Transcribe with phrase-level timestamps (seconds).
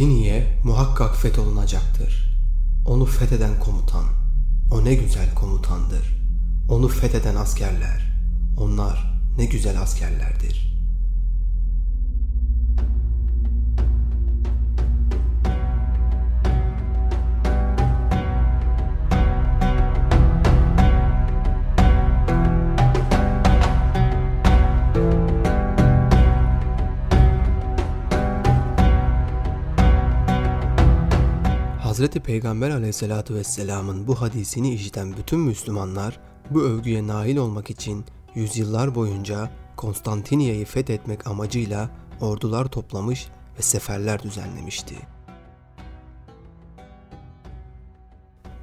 [0.00, 2.36] Konstantiniye muhakkak fetholunacaktır.
[2.86, 4.04] Onu fetheden komutan,
[4.70, 6.16] o ne güzel komutandır.
[6.68, 8.12] Onu fetheden askerler,
[8.56, 10.69] onlar ne güzel askerlerdir.''
[32.00, 38.04] Hazreti Peygamber aleyhissalatü vesselamın bu hadisini işiten bütün Müslümanlar bu övgüye nail olmak için
[38.34, 41.90] yüzyıllar boyunca Konstantiniye'yi fethetmek amacıyla
[42.20, 43.28] ordular toplamış
[43.58, 44.94] ve seferler düzenlemişti.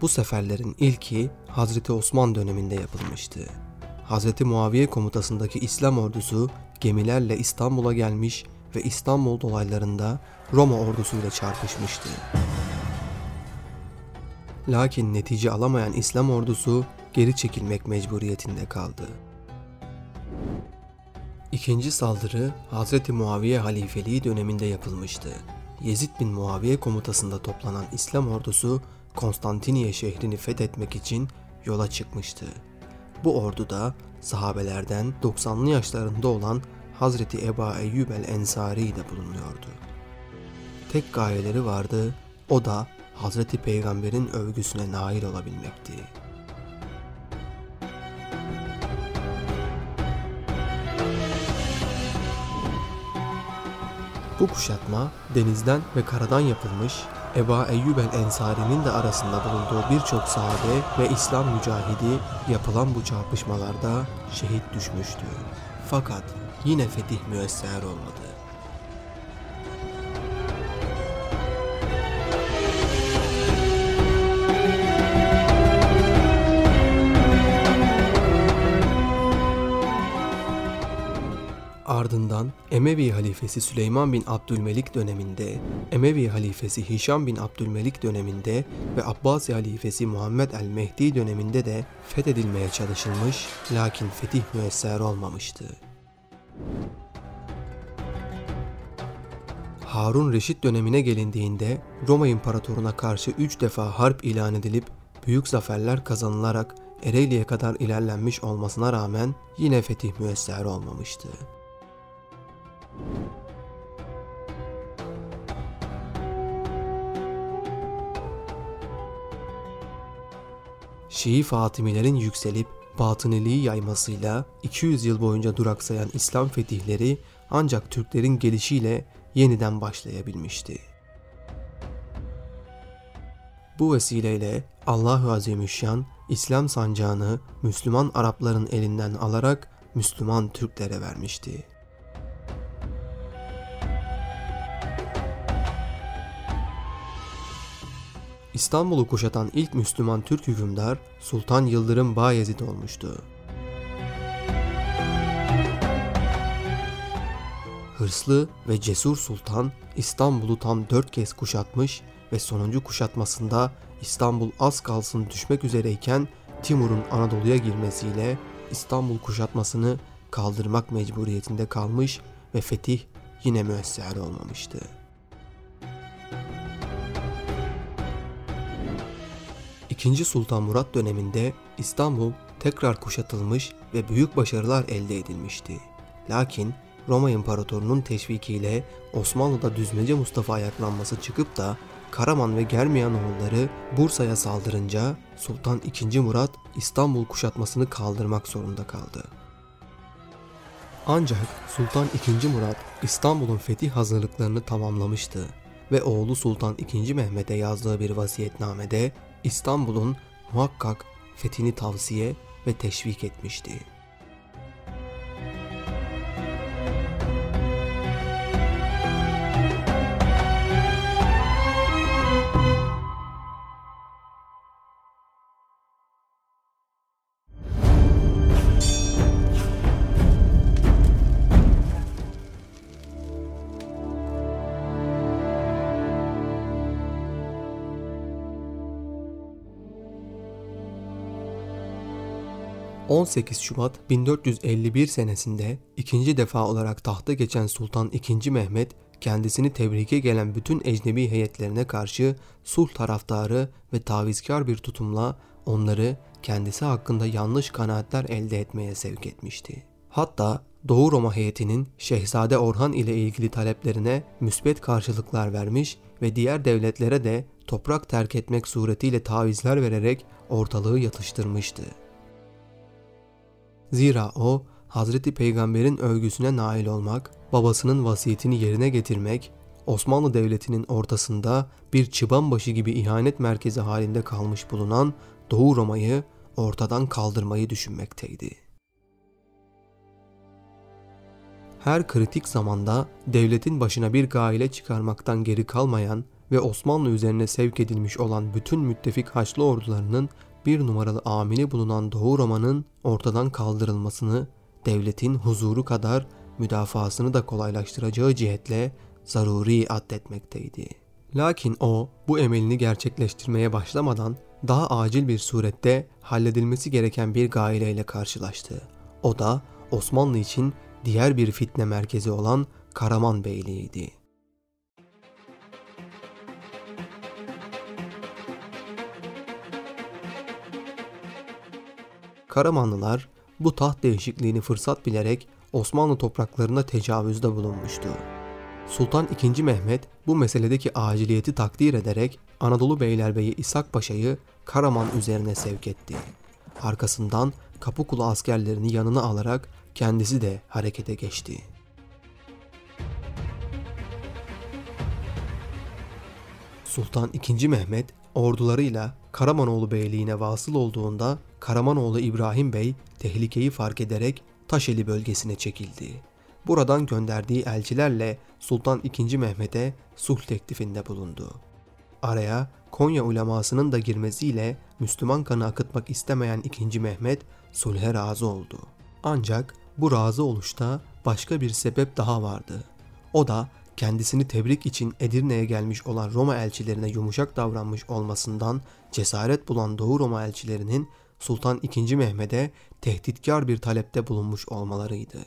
[0.01, 3.39] Bu seferlerin ilki Hazreti Osman döneminde yapılmıştı.
[4.03, 6.49] Hazreti Muaviye komutasındaki İslam ordusu
[6.79, 10.19] gemilerle İstanbul'a gelmiş ve İstanbul dolaylarında
[10.53, 12.09] Roma ordusuyla çarpışmıştı.
[14.69, 19.07] Lakin netice alamayan İslam ordusu geri çekilmek mecburiyetinde kaldı.
[21.51, 23.09] İkinci saldırı Hz.
[23.09, 25.29] Muaviye halifeliği döneminde yapılmıştı.
[25.81, 28.81] Yezid bin Muaviye komutasında toplanan İslam ordusu
[29.15, 31.27] Konstantiniye şehrini fethetmek için
[31.65, 32.45] yola çıkmıştı.
[33.23, 36.61] Bu orduda sahabelerden 90'lı yaşlarında olan
[36.99, 39.67] Hazreti Eba Eyyub el Ensari de bulunuyordu.
[40.91, 42.15] Tek gayeleri vardı,
[42.49, 42.87] o da
[43.21, 45.93] Hazreti Peygamber'in övgüsüne nail olabilmekti.
[54.39, 56.93] Bu kuşatma denizden ve karadan yapılmış
[57.35, 62.19] Eba Eyyub el Ensari'nin de arasında bulunduğu birçok sahabe ve İslam mücahidi
[62.51, 65.25] yapılan bu çarpışmalarda şehit düşmüştü.
[65.89, 66.23] Fakat
[66.65, 68.26] yine fetih müesser olmadı.
[82.07, 85.59] Ardından Emevi halifesi Süleyman bin Abdülmelik döneminde,
[85.91, 88.65] Emevi halifesi Hişam bin Abdülmelik döneminde
[88.97, 95.65] ve Abbasi halifesi Muhammed el-Mehdi döneminde de fethedilmeye çalışılmış lakin fetih müesser olmamıştı.
[99.85, 104.85] Harun Reşit dönemine gelindiğinde Roma İmparatoruna karşı üç defa harp ilan edilip
[105.27, 111.27] büyük zaferler kazanılarak Ereğli'ye kadar ilerlenmiş olmasına rağmen yine fetih müesser olmamıştı.
[121.09, 122.67] Şii Fatimilerin yükselip
[122.99, 127.17] batıniliği yaymasıyla 200 yıl boyunca duraksayan İslam fetihleri
[127.51, 129.05] ancak Türklerin gelişiyle
[129.35, 130.79] yeniden başlayabilmişti.
[133.79, 141.76] Bu vesileyle Allahu Azimüşşan İslam sancağını Müslüman Arapların elinden alarak Müslüman Türklere vermişti.
[148.57, 153.21] İstanbul'u kuşatan ilk Müslüman Türk hükümdar Sultan Yıldırım Bayezid olmuştu.
[157.97, 162.01] Hırslı ve cesur sultan İstanbul'u tam dört kez kuşatmış
[162.31, 166.27] ve sonuncu kuşatmasında İstanbul az kalsın düşmek üzereyken
[166.63, 168.37] Timur'un Anadolu'ya girmesiyle
[168.71, 169.97] İstanbul kuşatmasını
[170.31, 172.21] kaldırmak mecburiyetinde kalmış
[172.55, 173.01] ve fetih
[173.43, 174.96] yine müesser olmamıştı.
[179.97, 185.79] İkinci Sultan Murat döneminde İstanbul tekrar kuşatılmış ve büyük başarılar elde edilmişti.
[186.29, 186.73] Lakin
[187.07, 191.77] Roma İmparatorunun teşvikiyle Osmanlı'da düzmece Mustafa ayaklanması çıkıp da
[192.11, 196.19] Karaman ve Germiyan oğulları Bursa'ya saldırınca Sultan II.
[196.19, 199.23] Murat İstanbul kuşatmasını kaldırmak zorunda kaldı.
[201.07, 202.49] Ancak Sultan II.
[202.49, 205.45] Murat İstanbul'un fetih hazırlıklarını tamamlamıştı
[205.91, 207.13] ve oğlu Sultan II.
[207.13, 209.11] Mehmet'e yazdığı bir vasiyetnamede
[209.47, 210.17] İstanbul'un
[210.53, 211.05] muhakkak
[211.35, 212.35] fethini tavsiye
[212.67, 213.71] ve teşvik etmişti.
[243.17, 248.51] 18 Şubat 1451 senesinde ikinci defa olarak tahta geçen Sultan II.
[248.51, 248.91] Mehmet
[249.21, 256.85] kendisini tebrike gelen bütün ecnebi heyetlerine karşı sulh taraftarı ve tavizkar bir tutumla onları kendisi
[256.85, 259.83] hakkında yanlış kanaatler elde etmeye sevk etmişti.
[260.09, 267.23] Hatta Doğu Roma heyetinin Şehzade Orhan ile ilgili taleplerine müsbet karşılıklar vermiş ve diğer devletlere
[267.23, 271.83] de toprak terk etmek suretiyle tavizler vererek ortalığı yatıştırmıştı.
[273.91, 279.51] Zira o Hazreti Peygamber'in övgüsüne nail olmak, babasının vasiyetini yerine getirmek,
[279.85, 285.13] Osmanlı Devleti'nin ortasında bir çıban başı gibi ihanet merkezi halinde kalmış bulunan
[285.51, 286.23] Doğu Roma'yı
[286.57, 288.55] ortadan kaldırmayı düşünmekteydi.
[291.79, 298.17] Her kritik zamanda devletin başına bir gaile çıkarmaktan geri kalmayan ve Osmanlı üzerine sevk edilmiş
[298.19, 300.29] olan bütün müttefik Haçlı ordularının
[300.67, 304.47] bir numaralı amili bulunan Doğu Roma'nın ortadan kaldırılmasını
[304.85, 306.27] devletin huzuru kadar
[306.59, 310.87] müdafasını da kolaylaştıracağı cihetle zaruri addetmekteydi.
[311.35, 314.37] Lakin o bu emelini gerçekleştirmeye başlamadan
[314.67, 318.81] daha acil bir surette halledilmesi gereken bir gaileyle karşılaştı.
[319.23, 319.61] O da
[319.91, 320.73] Osmanlı için
[321.05, 324.16] diğer bir fitne merkezi olan Karaman Beyliği'ydi.
[332.57, 338.09] Karamanlılar bu taht değişikliğini fırsat bilerek Osmanlı topraklarına tecavüzde bulunmuştu.
[338.87, 339.63] Sultan II.
[339.63, 346.15] Mehmet bu meseledeki aciliyeti takdir ederek Anadolu Beylerbeyi İshak Paşa'yı Karaman üzerine sevk etti.
[346.81, 351.57] Arkasından Kapıkulu askerlerini yanına alarak kendisi de harekete geçti.
[356.85, 357.67] Sultan II.
[357.67, 358.05] Mehmet
[358.37, 366.21] ordularıyla Karamanoğlu Beyliğine vasıl olduğunda Karamanoğlu İbrahim Bey tehlikeyi fark ederek Taşeli bölgesine çekildi.
[366.67, 369.37] Buradan gönderdiği elçilerle Sultan II.
[369.37, 371.53] Mehmet'e sulh teklifinde bulundu.
[372.21, 376.99] Araya Konya ulemasının da girmesiyle Müslüman kanı akıtmak istemeyen II.
[376.99, 377.41] Mehmet
[377.71, 378.77] sulhe razı oldu.
[379.23, 382.83] Ancak bu razı oluşta başka bir sebep daha vardı.
[383.33, 389.97] O da kendisini tebrik için Edirne'ye gelmiş olan Roma elçilerine yumuşak davranmış olmasından cesaret bulan
[389.97, 391.09] Doğu Roma elçilerinin
[391.39, 392.15] Sultan II.
[392.15, 392.71] Mehmet'e
[393.01, 395.37] tehditkar bir talepte bulunmuş olmalarıydı.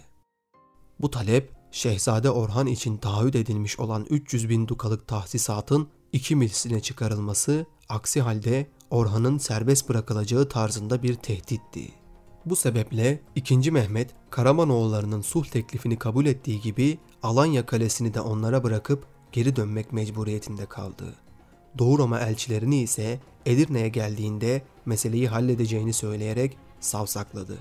[1.00, 7.67] Bu talep Şehzade Orhan için taahhüt edilmiş olan 300 bin dukalık tahsisatın iki misline çıkarılması,
[7.88, 11.93] aksi halde Orhan'ın serbest bırakılacağı tarzında bir tehditti.
[12.44, 13.70] Bu sebeple 2.
[13.70, 20.67] Mehmet Karamanoğullarının sulh teklifini kabul ettiği gibi Alanya kalesini de onlara bırakıp geri dönmek mecburiyetinde
[20.67, 21.15] kaldı.
[21.79, 27.59] Doğu Roma elçilerini ise Edirne'ye geldiğinde meseleyi halledeceğini söyleyerek savsakladı.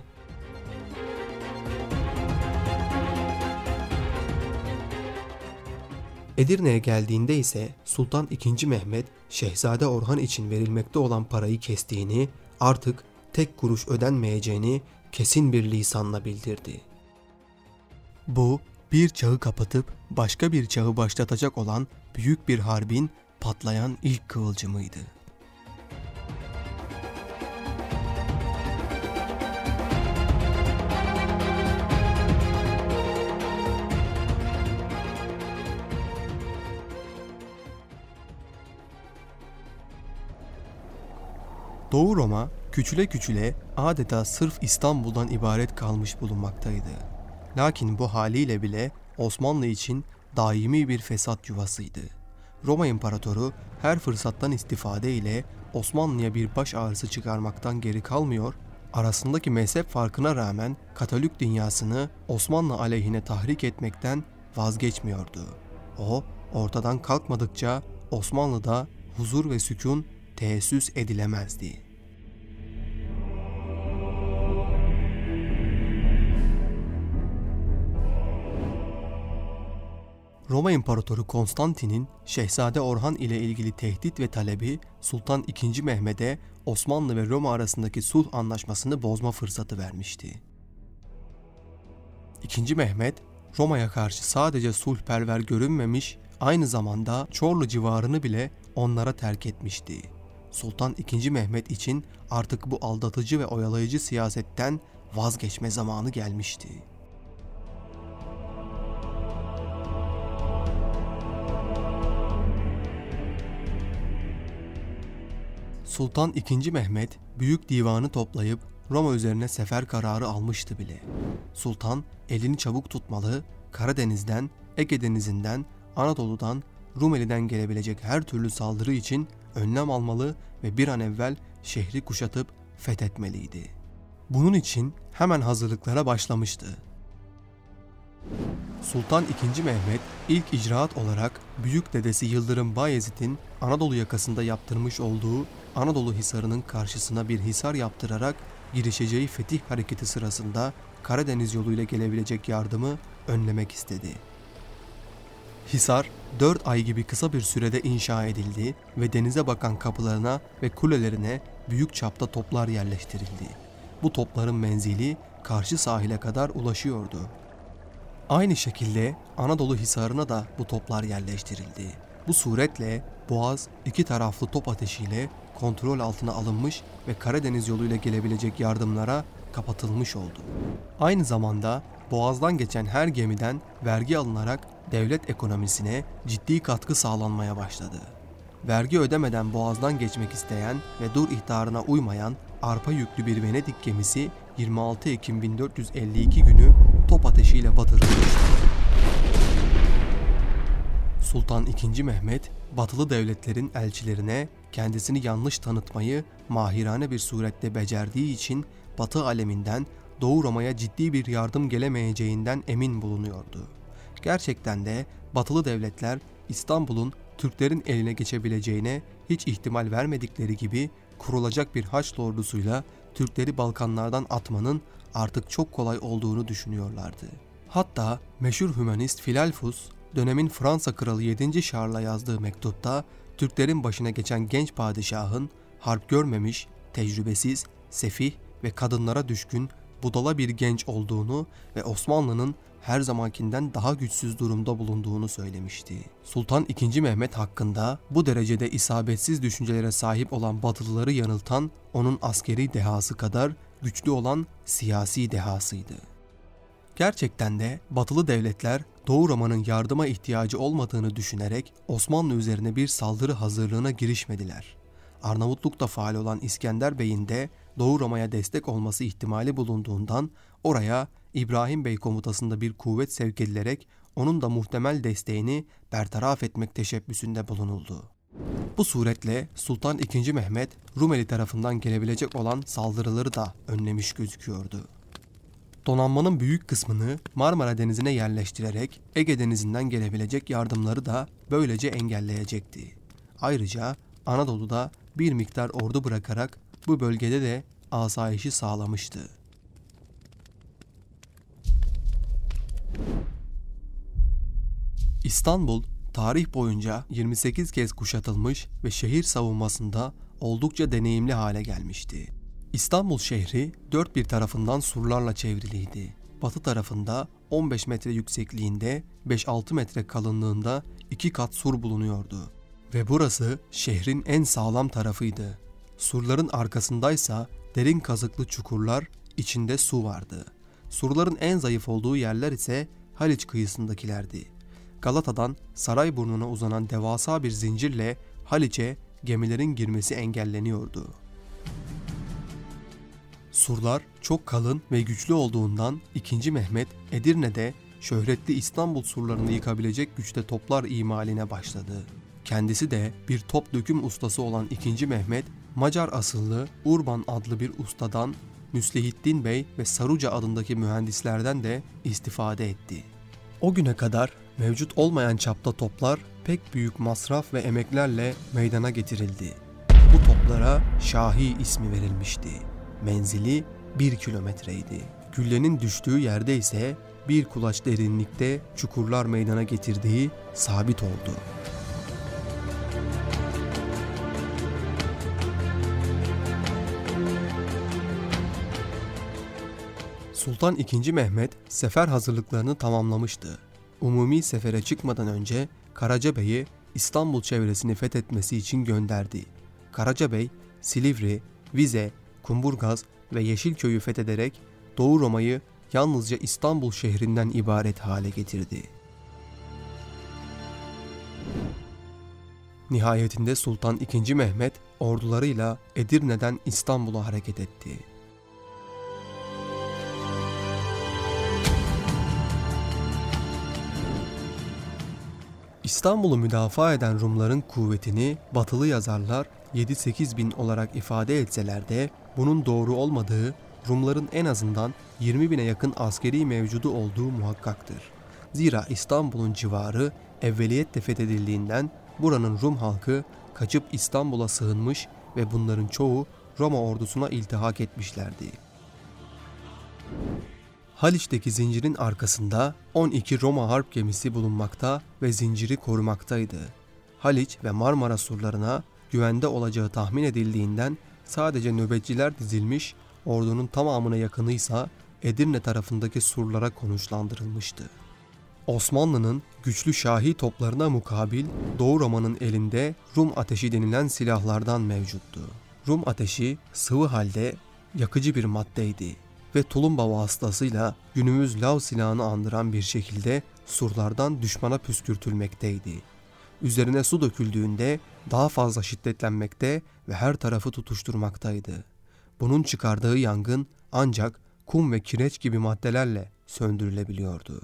[6.37, 8.65] Edirne'ye geldiğinde ise Sultan II.
[8.65, 12.29] Mehmet Şehzade Orhan için verilmekte olan parayı kestiğini,
[12.59, 13.03] artık
[13.33, 16.81] tek kuruş ödenmeyeceğini kesin bir lisanla bildirdi.
[18.27, 18.59] Bu
[18.91, 23.09] bir çağı kapatıp başka bir çağı başlatacak olan büyük bir harbin
[23.39, 24.99] patlayan ilk kıvılcımıydı.
[41.91, 47.08] Doğu Roma küçüle küçüle adeta sırf İstanbul'dan ibaret kalmış bulunmaktaydı.
[47.57, 51.99] Lakin bu haliyle bile Osmanlı için daimi bir fesat yuvasıydı.
[52.65, 53.51] Roma İmparatoru
[53.81, 58.53] her fırsattan istifade ile Osmanlı'ya bir baş ağrısı çıkarmaktan geri kalmıyor,
[58.93, 64.23] arasındaki mezhep farkına rağmen Katolik dünyasını Osmanlı aleyhine tahrik etmekten
[64.55, 65.45] vazgeçmiyordu.
[65.99, 68.87] O, ortadan kalkmadıkça Osmanlı'da
[69.17, 71.88] huzur ve sükun teessüs edilemezdi.
[80.49, 85.81] Roma İmparatoru Konstantin'in Şehzade Orhan ile ilgili tehdit ve talebi Sultan II.
[85.81, 90.41] Mehmet'e Osmanlı ve Roma arasındaki sulh anlaşmasını bozma fırsatı vermişti.
[92.57, 92.75] II.
[92.75, 93.15] Mehmet,
[93.59, 100.01] Roma'ya karşı sadece sulhperver görünmemiş, aynı zamanda Çorlu civarını bile onlara terk etmişti.
[100.51, 101.29] Sultan II.
[101.29, 104.79] Mehmet için artık bu aldatıcı ve oyalayıcı siyasetten
[105.15, 106.69] vazgeçme zamanı gelmişti.
[115.99, 116.71] Sultan II.
[116.71, 118.59] Mehmet büyük divanı toplayıp
[118.91, 121.01] Roma üzerine sefer kararı almıştı bile.
[121.53, 125.65] Sultan elini çabuk tutmalı, Karadeniz'den, Ege Denizi'nden,
[125.95, 126.63] Anadolu'dan
[127.01, 133.71] Rumeli'den gelebilecek her türlü saldırı için önlem almalı ve bir an evvel şehri kuşatıp fethetmeliydi.
[134.29, 136.65] Bunun için hemen hazırlıklara başlamıştı.
[138.81, 139.63] Sultan II.
[139.63, 145.45] Mehmet ilk icraat olarak büyük dedesi Yıldırım Bayezid'in Anadolu yakasında yaptırmış olduğu
[145.75, 148.35] Anadolu Hisarı'nın karşısına bir hisar yaptırarak
[148.73, 150.73] girişeceği fetih hareketi sırasında
[151.03, 152.97] Karadeniz yoluyla gelebilecek yardımı
[153.27, 154.09] önlemek istedi.
[155.73, 156.09] Hisar
[156.39, 161.93] 4 ay gibi kısa bir sürede inşa edildi ve denize bakan kapılarına ve kulelerine büyük
[161.93, 163.49] çapta toplar yerleştirildi.
[164.03, 167.19] Bu topların menzili karşı sahile kadar ulaşıyordu.
[168.29, 171.85] Aynı şekilde Anadolu Hisarı'na da bu toplar yerleştirildi.
[172.27, 179.23] Bu suretle Boğaz iki taraflı top ateşiyle kontrol altına alınmış ve Karadeniz yoluyla gelebilecek yardımlara
[179.53, 180.39] kapatılmış oldu.
[180.99, 184.59] Aynı zamanda Boğaz'dan geçen her gemiden vergi alınarak
[184.91, 187.97] devlet ekonomisine ciddi katkı sağlanmaya başladı.
[188.67, 195.09] Vergi ödemeden Boğaz'dan geçmek isteyen ve dur ihtarına uymayan arpa yüklü bir Venedik gemisi 26
[195.09, 196.73] Ekim 1452 günü
[197.09, 198.78] top ateşiyle batırılmıştı.
[201.31, 202.03] Sultan II.
[202.03, 208.65] Mehmet, batılı devletlerin elçilerine kendisini yanlış tanıtmayı mahirane bir surette becerdiği için
[208.99, 209.85] Batı aleminden
[210.21, 213.67] Doğu Roma'ya ciddi bir yardım gelemeyeceğinden emin bulunuyordu.
[214.21, 215.05] Gerçekten de
[215.35, 216.19] batılı devletler
[216.49, 222.83] İstanbul'un Türklerin eline geçebileceğine hiç ihtimal vermedikleri gibi kurulacak bir Haçlı ordusuyla
[223.13, 224.81] Türkleri Balkanlardan atmanın
[225.13, 227.25] artık çok kolay olduğunu düşünüyorlardı.
[227.67, 231.61] Hatta meşhur hümanist Filalfus dönemin Fransa kralı 7.
[231.61, 233.03] Charles'a yazdığı mektupta
[233.37, 235.49] Türklerin başına geçen genç padişahın
[235.79, 238.31] harp görmemiş, tecrübesiz, sefih
[238.63, 239.69] ve kadınlara düşkün
[240.03, 245.95] budala bir genç olduğunu ve Osmanlı'nın her zamankinden daha güçsüz durumda bulunduğunu söylemişti.
[246.23, 247.01] Sultan II.
[247.01, 253.51] Mehmet hakkında bu derecede isabetsiz düşüncelere sahip olan Batılıları yanıltan onun askeri dehası kadar
[253.81, 255.93] güçlü olan siyasi dehasıydı.
[256.95, 263.91] Gerçekten de batılı devletler Doğu Roma'nın yardıma ihtiyacı olmadığını düşünerek Osmanlı üzerine bir saldırı hazırlığına
[263.91, 264.75] girişmediler.
[265.23, 267.49] Arnavutluk'ta faal olan İskender Bey'in de
[267.79, 270.31] Doğu Roma'ya destek olması ihtimali bulunduğundan
[270.63, 277.47] oraya İbrahim Bey komutasında bir kuvvet sevk edilerek onun da muhtemel desteğini bertaraf etmek teşebbüsünde
[277.47, 278.03] bulunuldu.
[278.77, 280.33] Bu suretle Sultan II.
[280.33, 284.87] Mehmet Rumeli tarafından gelebilecek olan saldırıları da önlemiş gözüküyordu.
[285.85, 292.95] Donanmanın büyük kısmını Marmara Denizi'ne yerleştirerek Ege Denizi'nden gelebilecek yardımları da böylece engelleyecekti.
[293.41, 293.95] Ayrıca
[294.25, 296.57] Anadolu'da bir miktar ordu bırakarak
[296.87, 299.19] bu bölgede de asayişi sağlamıştı.
[305.23, 305.83] İstanbul
[306.13, 312.38] tarih boyunca 28 kez kuşatılmış ve şehir savunmasında oldukça deneyimli hale gelmişti.
[312.73, 316.15] İstanbul şehri dört bir tarafından surlarla çevriliydi.
[316.41, 322.51] Batı tarafında 15 metre yüksekliğinde 5-6 metre kalınlığında iki kat sur bulunuyordu.
[322.93, 325.59] Ve burası şehrin en sağlam tarafıydı.
[325.97, 329.07] Surların arkasındaysa derin kazıklı çukurlar,
[329.37, 330.45] içinde su vardı.
[330.89, 334.47] Surların en zayıf olduğu yerler ise Haliç kıyısındakilerdi.
[335.01, 341.13] Galata'dan Sarayburnu'na uzanan devasa bir zincirle Haliç'e gemilerin girmesi engelleniyordu.
[343.51, 346.51] Surlar çok kalın ve güçlü olduğundan 2.
[346.51, 352.05] Mehmet Edirne'de şöhretli İstanbul surlarını yıkabilecek güçte toplar imaline başladı.
[352.45, 355.07] Kendisi de bir top döküm ustası olan 2.
[355.07, 358.35] Mehmet, Macar asıllı Urban adlı bir ustadan
[358.73, 363.03] Müslehittin Bey ve Saruca adındaki mühendislerden de istifade etti.
[363.61, 369.53] O güne kadar mevcut olmayan çapta toplar pek büyük masraf ve emeklerle meydana getirildi.
[370.13, 372.68] Bu toplara Şahi ismi verilmişti.
[373.05, 373.63] Menzili
[373.99, 375.01] bir kilometreydi.
[375.35, 376.95] Güllenin düştüğü yerde ise
[377.29, 381.31] bir kulaç derinlikte çukurlar meydana getirdiği sabit oldu.
[390.33, 391.11] Sultan II.
[391.11, 393.59] Mehmet sefer hazırlıklarını tamamlamıştı.
[394.01, 396.65] Umumi sefere çıkmadan önce Karaca Bey'i
[396.95, 399.45] İstanbul çevresini fethetmesi için gönderdi.
[399.91, 400.49] Karaca Bey,
[400.81, 401.41] Silivri,
[401.73, 402.11] Vize,
[402.49, 403.03] Kumburgaz
[403.33, 404.61] ve Yeşilköy'ü fethederek
[404.97, 405.61] Doğu Roma'yı
[405.93, 408.83] yalnızca İstanbul şehrinden ibaret hale getirdi.
[412.89, 414.33] Nihayetinde Sultan II.
[414.33, 417.99] Mehmet ordularıyla Edirne'den İstanbul'a hareket etti.
[425.89, 432.95] İstanbul'u müdafaa eden Rumların kuvvetini batılı yazarlar 7-8 bin olarak ifade etseler de bunun doğru
[432.95, 433.55] olmadığı
[433.87, 437.97] Rumların en azından 20 bine yakın askeri mevcudu olduğu muhakkaktır.
[438.53, 446.27] Zira İstanbul'un civarı evveliyetle fethedildiğinden buranın Rum halkı kaçıp İstanbul'a sığınmış ve bunların çoğu
[446.59, 448.51] Roma ordusuna iltihak etmişlerdi.
[450.99, 456.57] Haliç'teki zincirin arkasında 12 Roma harp gemisi bulunmakta ve zinciri korumaktaydı.
[457.19, 464.89] Haliç ve Marmara surlarına güvende olacağı tahmin edildiğinden sadece nöbetçiler dizilmiş, ordunun tamamına yakınıysa
[465.23, 467.89] Edirne tarafındaki surlara konuşlandırılmıştı.
[468.67, 471.45] Osmanlı'nın güçlü Şahi toplarına mukabil
[471.79, 475.41] Doğu Roma'nın elinde Rum ateşi denilen silahlardan mevcuttu.
[475.87, 477.55] Rum ateşi sıvı halde
[477.95, 486.01] yakıcı bir maddeydi ve tulumba vasıtasıyla günümüz lav silahını andıran bir şekilde surlardan düşmana püskürtülmekteydi.
[486.61, 487.99] Üzerine su döküldüğünde
[488.31, 491.85] daha fazla şiddetlenmekte ve her tarafı tutuşturmaktaydı.
[492.39, 497.61] Bunun çıkardığı yangın ancak kum ve kireç gibi maddelerle söndürülebiliyordu.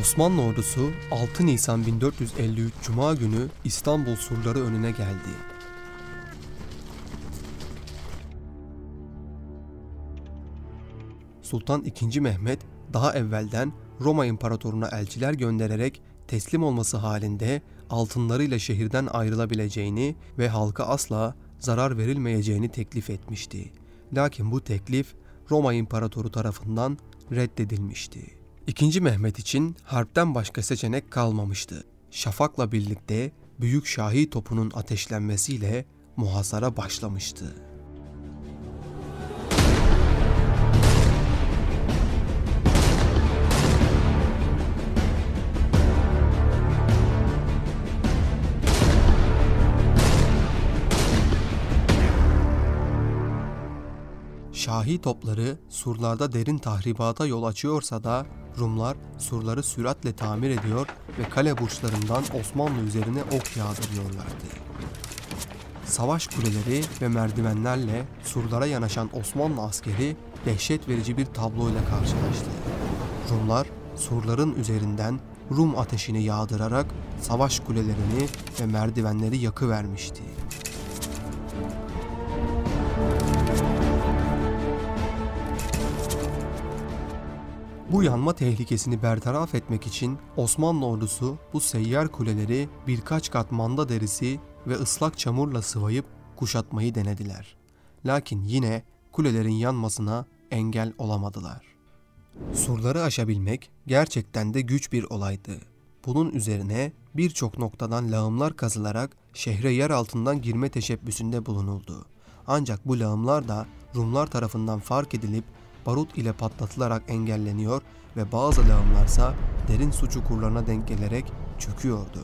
[0.00, 5.30] Osmanlı ordusu 6 Nisan 1453 Cuma günü İstanbul surları önüne geldi.
[11.42, 12.20] Sultan II.
[12.20, 12.60] Mehmet
[12.92, 21.34] daha evvelden Roma İmparatoruna elçiler göndererek teslim olması halinde altınlarıyla şehirden ayrılabileceğini ve halka asla
[21.58, 23.72] zarar verilmeyeceğini teklif etmişti.
[24.12, 25.14] Lakin bu teklif
[25.50, 26.98] Roma İmparatoru tarafından
[27.32, 28.39] reddedilmişti.
[28.70, 31.84] İkinci Mehmet için harpten başka seçenek kalmamıştı.
[32.10, 35.84] Şafak'la birlikte Büyük Şahi topunun ateşlenmesiyle
[36.16, 37.54] muhasara başlamıştı.
[54.52, 58.26] Şahi topları surlarda derin tahribata yol açıyorsa da
[58.58, 60.86] Rumlar surları süratle tamir ediyor
[61.18, 64.46] ve kale burçlarından Osmanlı üzerine ok yağdırıyorlardı.
[65.86, 72.50] Savaş kuleleri ve merdivenlerle surlara yanaşan Osmanlı askeri dehşet verici bir tabloyla karşılaştı.
[73.30, 75.20] Rumlar surların üzerinden
[75.56, 76.86] Rum ateşini yağdırarak
[77.20, 78.28] savaş kulelerini
[78.60, 80.22] ve merdivenleri yakıvermişti.
[87.92, 94.40] Bu yanma tehlikesini bertaraf etmek için Osmanlı ordusu bu seyyar kuleleri birkaç kat manda derisi
[94.66, 96.04] ve ıslak çamurla sıvayıp
[96.36, 97.56] kuşatmayı denediler.
[98.06, 101.66] Lakin yine kulelerin yanmasına engel olamadılar.
[102.54, 105.58] Surları aşabilmek gerçekten de güç bir olaydı.
[106.06, 112.06] Bunun üzerine birçok noktadan lağımlar kazılarak şehre yer altından girme teşebbüsünde bulunuldu.
[112.46, 115.44] Ancak bu lağımlar da Rumlar tarafından fark edilip
[115.86, 117.82] barut ile patlatılarak engelleniyor
[118.16, 119.34] ve bazı lağımlarsa
[119.68, 121.24] derin su çukurlarına denk gelerek
[121.58, 122.20] çöküyordu.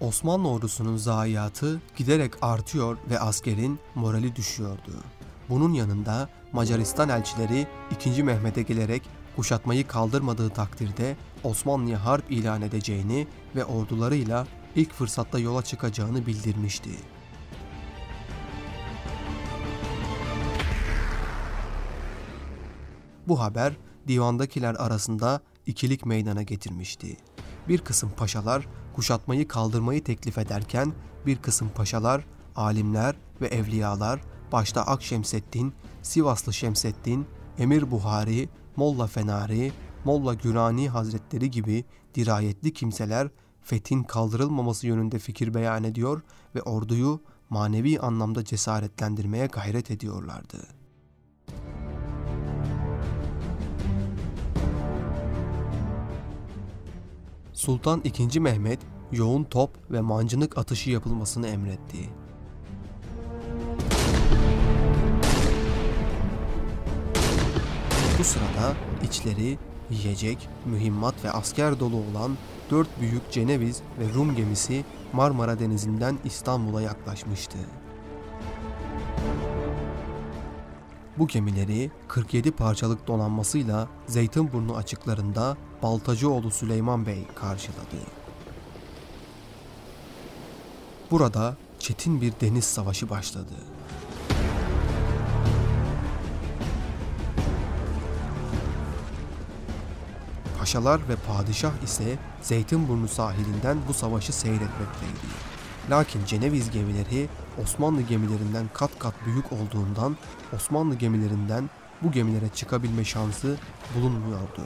[0.00, 4.92] Osmanlı ordusunun zayiatı giderek artıyor ve askerin morali düşüyordu.
[5.48, 8.22] Bunun yanında Macaristan elçileri 2.
[8.22, 9.02] Mehmet'e gelerek
[9.36, 16.90] kuşatmayı kaldırmadığı takdirde Osmanlı'ya harp ilan edeceğini ve ordularıyla ilk fırsatta yola çıkacağını bildirmişti.
[23.30, 23.76] Bu haber
[24.08, 27.16] divandakiler arasında ikilik meydana getirmişti.
[27.68, 28.66] Bir kısım paşalar
[28.96, 30.92] kuşatmayı kaldırmayı teklif ederken
[31.26, 32.24] bir kısım paşalar,
[32.56, 34.20] alimler ve evliyalar
[34.52, 37.26] başta Akşemseddin, Sivaslı Şemseddin,
[37.58, 39.72] Emir Buhari, Molla Fenari,
[40.04, 43.28] Molla Gürani Hazretleri gibi dirayetli kimseler
[43.62, 46.22] fethin kaldırılmaması yönünde fikir beyan ediyor
[46.54, 50.79] ve orduyu manevi anlamda cesaretlendirmeye gayret ediyorlardı.''
[57.60, 58.40] Sultan II.
[58.40, 58.78] Mehmet
[59.12, 61.98] yoğun top ve mancınık atışı yapılmasını emretti.
[68.18, 69.58] Bu sırada içleri
[69.90, 72.36] yiyecek, mühimmat ve asker dolu olan
[72.70, 77.58] dört büyük Ceneviz ve Rum gemisi Marmara Denizi'nden İstanbul'a yaklaşmıştı.
[81.18, 87.96] Bu gemileri 47 parçalık donanmasıyla Zeytinburnu açıklarında Baltacıoğlu Süleyman Bey karşıladı.
[91.10, 93.54] Burada çetin bir deniz savaşı başladı.
[100.58, 105.50] Paşalar ve padişah ise Zeytinburnu sahilinden bu savaşı seyretmekteydi.
[105.90, 107.28] Lakin Ceneviz gemileri
[107.62, 110.16] Osmanlı gemilerinden kat kat büyük olduğundan
[110.56, 111.70] Osmanlı gemilerinden
[112.02, 113.56] bu gemilere çıkabilme şansı
[113.96, 114.62] bulunmuyordu.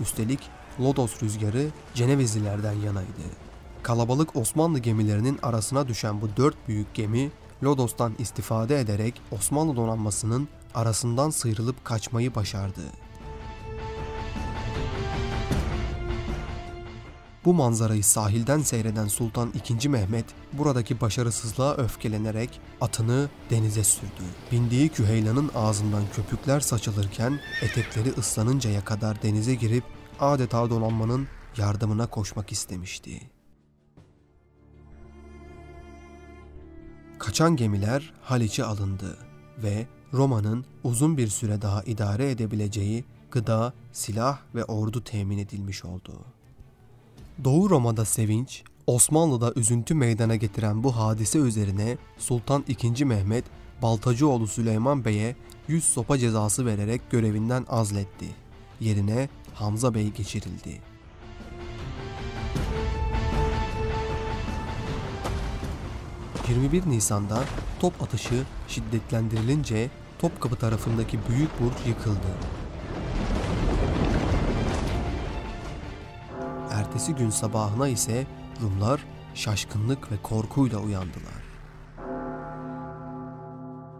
[0.00, 0.40] Üstelik
[0.80, 3.22] Lodos rüzgarı Cenevizlilerden yanaydı.
[3.82, 7.30] Kalabalık Osmanlı gemilerinin arasına düşen bu dört büyük gemi
[7.62, 12.80] Lodos'tan istifade ederek Osmanlı donanmasının arasından sıyrılıp kaçmayı başardı.
[17.48, 19.88] Bu manzarayı sahilden seyreden Sultan II.
[19.88, 24.22] Mehmet buradaki başarısızlığa öfkelenerek atını denize sürdü.
[24.52, 29.84] Bindiği küheylanın ağzından köpükler saçılırken etekleri ıslanıncaya kadar denize girip
[30.20, 33.20] adeta donanmanın yardımına koşmak istemişti.
[37.18, 39.18] Kaçan gemiler Haliç'e alındı
[39.58, 46.24] ve Roma'nın uzun bir süre daha idare edebileceği gıda, silah ve ordu temin edilmiş oldu.
[47.44, 53.04] Doğu Roma'da sevinç, Osmanlı'da üzüntü meydana getiren bu hadise üzerine Sultan II.
[53.04, 53.44] Mehmet
[53.82, 55.36] Baltacıoğlu Süleyman Bey'e
[55.68, 58.26] 100 sopa cezası vererek görevinden azletti.
[58.80, 60.80] Yerine Hamza Bey geçirildi.
[66.48, 67.44] ...21 Nisan'da
[67.80, 72.57] top atışı şiddetlendirilince Topkapı tarafındaki büyük burç yıkıldı.
[76.98, 78.26] Ertesi gün sabahına ise
[78.62, 81.42] Rumlar şaşkınlık ve korkuyla uyandılar.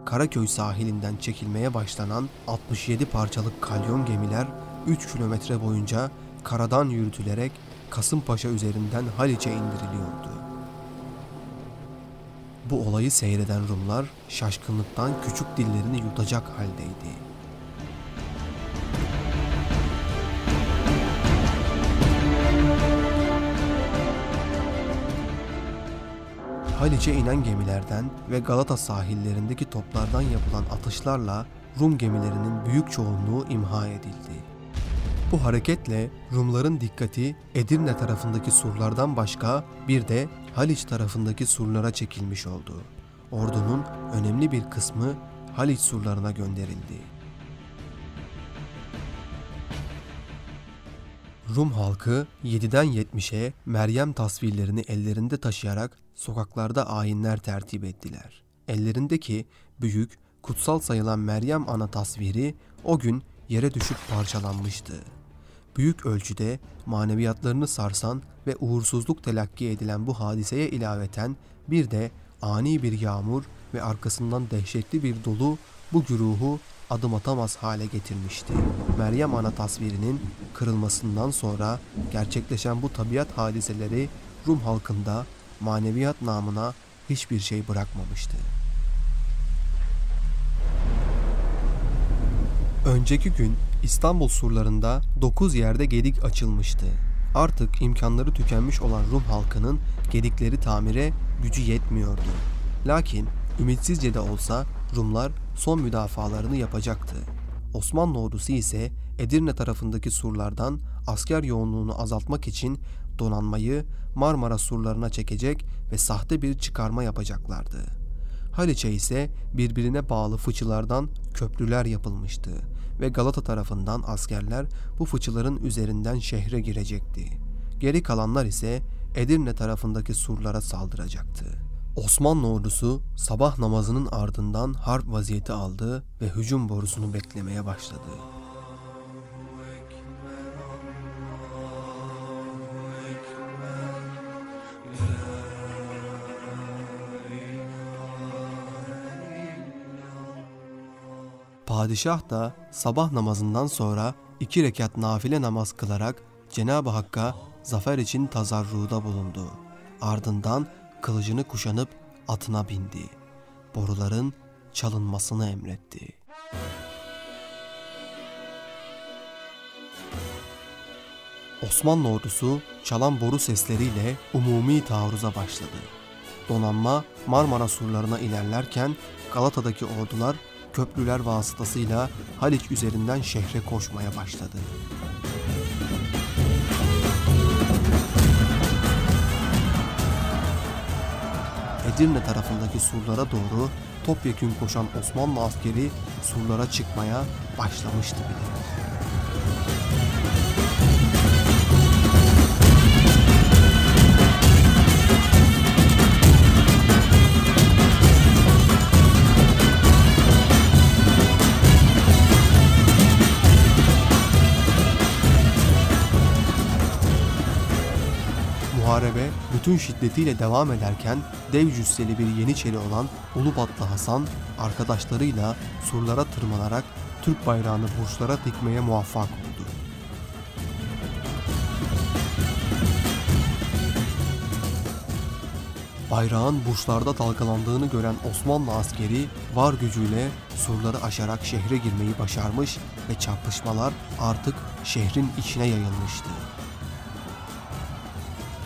[0.05, 4.47] Karaköy sahilinden çekilmeye başlanan 67 parçalık kalyon gemiler
[4.87, 6.11] 3 kilometre boyunca
[6.43, 7.51] karadan yürütülerek
[7.89, 10.31] Kasımpaşa üzerinden Haliç'e indiriliyordu.
[12.69, 17.28] Bu olayı seyreden Rumlar şaşkınlıktan küçük dillerini yutacak haldeydi.
[26.79, 31.45] Haliç'e inen gemilerden ve Galata sahillerindeki toplardan yapılan atışlarla
[31.79, 34.43] Rum gemilerinin büyük çoğunluğu imha edildi.
[35.31, 42.81] Bu hareketle Rumların dikkati Edirne tarafındaki surlardan başka bir de Haliç tarafındaki surlara çekilmiş oldu.
[43.31, 45.13] Ordunun önemli bir kısmı
[45.55, 47.01] Haliç surlarına gönderildi.
[51.55, 58.43] Rum halkı 7'den 70'e Meryem tasvirlerini ellerinde taşıyarak sokaklarda ayinler tertip ettiler.
[58.67, 59.45] Ellerindeki
[59.81, 64.93] büyük, kutsal sayılan Meryem ana tasviri o gün yere düşüp parçalanmıştı.
[65.77, 71.35] Büyük ölçüde maneviyatlarını sarsan ve uğursuzluk telakki edilen bu hadiseye ilaveten
[71.67, 75.57] bir de ani bir yağmur ve arkasından dehşetli bir dolu
[75.93, 78.53] bu güruhu adım atamaz hale getirmişti.
[78.97, 80.21] Meryem Ana tasvirinin
[80.53, 81.79] kırılmasından sonra
[82.11, 84.09] gerçekleşen bu tabiat hadiseleri
[84.47, 85.25] Rum halkında
[85.61, 86.73] maneviyat namına
[87.09, 88.37] hiçbir şey bırakmamıştı.
[92.85, 96.85] Önceki gün İstanbul surlarında 9 yerde gedik açılmıştı.
[97.35, 99.79] Artık imkanları tükenmiş olan Rum halkının
[100.11, 102.21] gedikleri tamire gücü yetmiyordu.
[102.87, 103.27] Lakin
[103.59, 107.15] ümitsizce de olsa Rumlar son müdafalarını yapacaktı.
[107.73, 112.79] Osmanlı ordusu ise Edirne tarafındaki surlardan asker yoğunluğunu azaltmak için
[113.19, 117.99] donanmayı Marmara surlarına çekecek ve sahte bir çıkarma yapacaklardı.
[118.51, 122.51] Haliç'e ise birbirine bağlı fıçılardan köprüler yapılmıştı
[122.99, 124.65] ve Galata tarafından askerler
[124.99, 127.25] bu fıçıların üzerinden şehre girecekti.
[127.79, 128.81] Geri kalanlar ise
[129.15, 131.45] Edirne tarafındaki surlara saldıracaktı.
[131.95, 138.38] Osmanlı ordusu sabah namazının ardından harp vaziyeti aldı ve hücum borusunu beklemeye başladı.
[151.79, 159.03] Padişah da sabah namazından sonra iki rekat nafile namaz kılarak Cenab-ı Hakk'a zafer için tazarruda
[159.03, 159.51] bulundu.
[160.01, 160.67] Ardından
[161.01, 161.89] kılıcını kuşanıp
[162.27, 163.09] atına bindi.
[163.75, 164.33] Boruların
[164.73, 166.07] çalınmasını emretti.
[171.67, 175.79] Osmanlı ordusu çalan boru sesleriyle umumi taarruza başladı.
[176.49, 178.95] Donanma Marmara surlarına ilerlerken
[179.33, 180.35] Galata'daki ordular
[180.73, 184.57] köprüler vasıtasıyla Haliç üzerinden şehre koşmaya başladı.
[191.95, 193.69] Edirne tarafındaki surlara doğru
[194.05, 195.89] topyekün koşan Osmanlı askeri
[196.23, 197.23] surlara çıkmaya
[197.57, 198.69] başlamıştı bile.
[218.99, 221.17] Muharebe bütün şiddetiyle devam ederken
[221.53, 224.27] dev cüsseli bir Yeniçeri olan Ulubatlı Hasan
[224.59, 225.55] arkadaşlarıyla
[225.91, 226.83] surlara tırmanarak
[227.21, 229.65] Türk bayrağını burçlara dikmeye muvaffak oldu.
[236.11, 242.77] Bayrağın burçlarda dalgalandığını gören Osmanlı askeri var gücüyle surları aşarak şehre girmeyi başarmış
[243.09, 246.29] ve çarpışmalar artık şehrin içine yayılmıştı.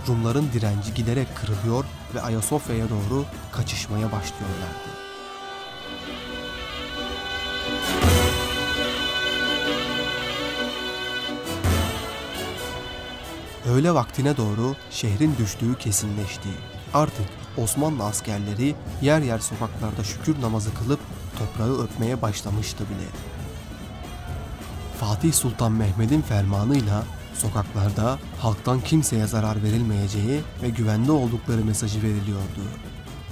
[0.07, 1.85] Rumların direnci giderek kırılıyor
[2.15, 5.03] ve Ayasofya'ya doğru kaçışmaya başlıyorlardı.
[13.69, 16.49] Öğle vaktine doğru şehrin düştüğü kesinleşti.
[16.93, 17.25] Artık
[17.57, 20.99] Osmanlı askerleri yer yer sokaklarda şükür namazı kılıp
[21.39, 23.07] toprağı öpmeye başlamıştı bile.
[24.99, 32.61] Fatih Sultan Mehmet'in fermanıyla sokaklarda halktan kimseye zarar verilmeyeceği ve güvende oldukları mesajı veriliyordu.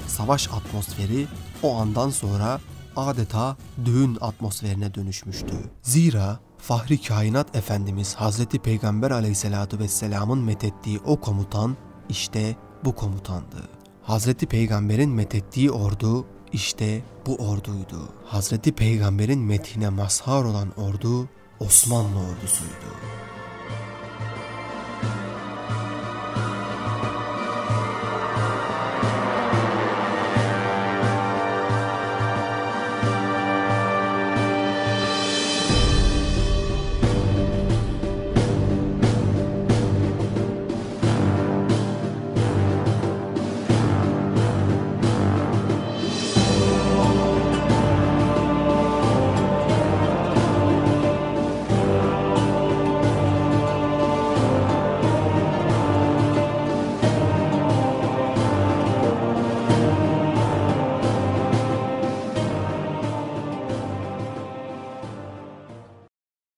[0.08, 1.28] Savaş atmosferi
[1.64, 2.60] o andan sonra
[2.96, 5.56] adeta düğün atmosferine dönüşmüştü.
[5.82, 11.78] Zira Fahri Kainat Efendimiz Hazreti Peygamber aleyhissalatu vesselamın methettiği o komutan
[12.10, 13.70] işte bu komutandı.
[14.04, 18.10] Hazreti Peygamber'in methettiği ordu işte bu orduydu.
[18.26, 22.92] Hazreti Peygamber'in metine mazhar olan ordu Osmanlı ordusuydu.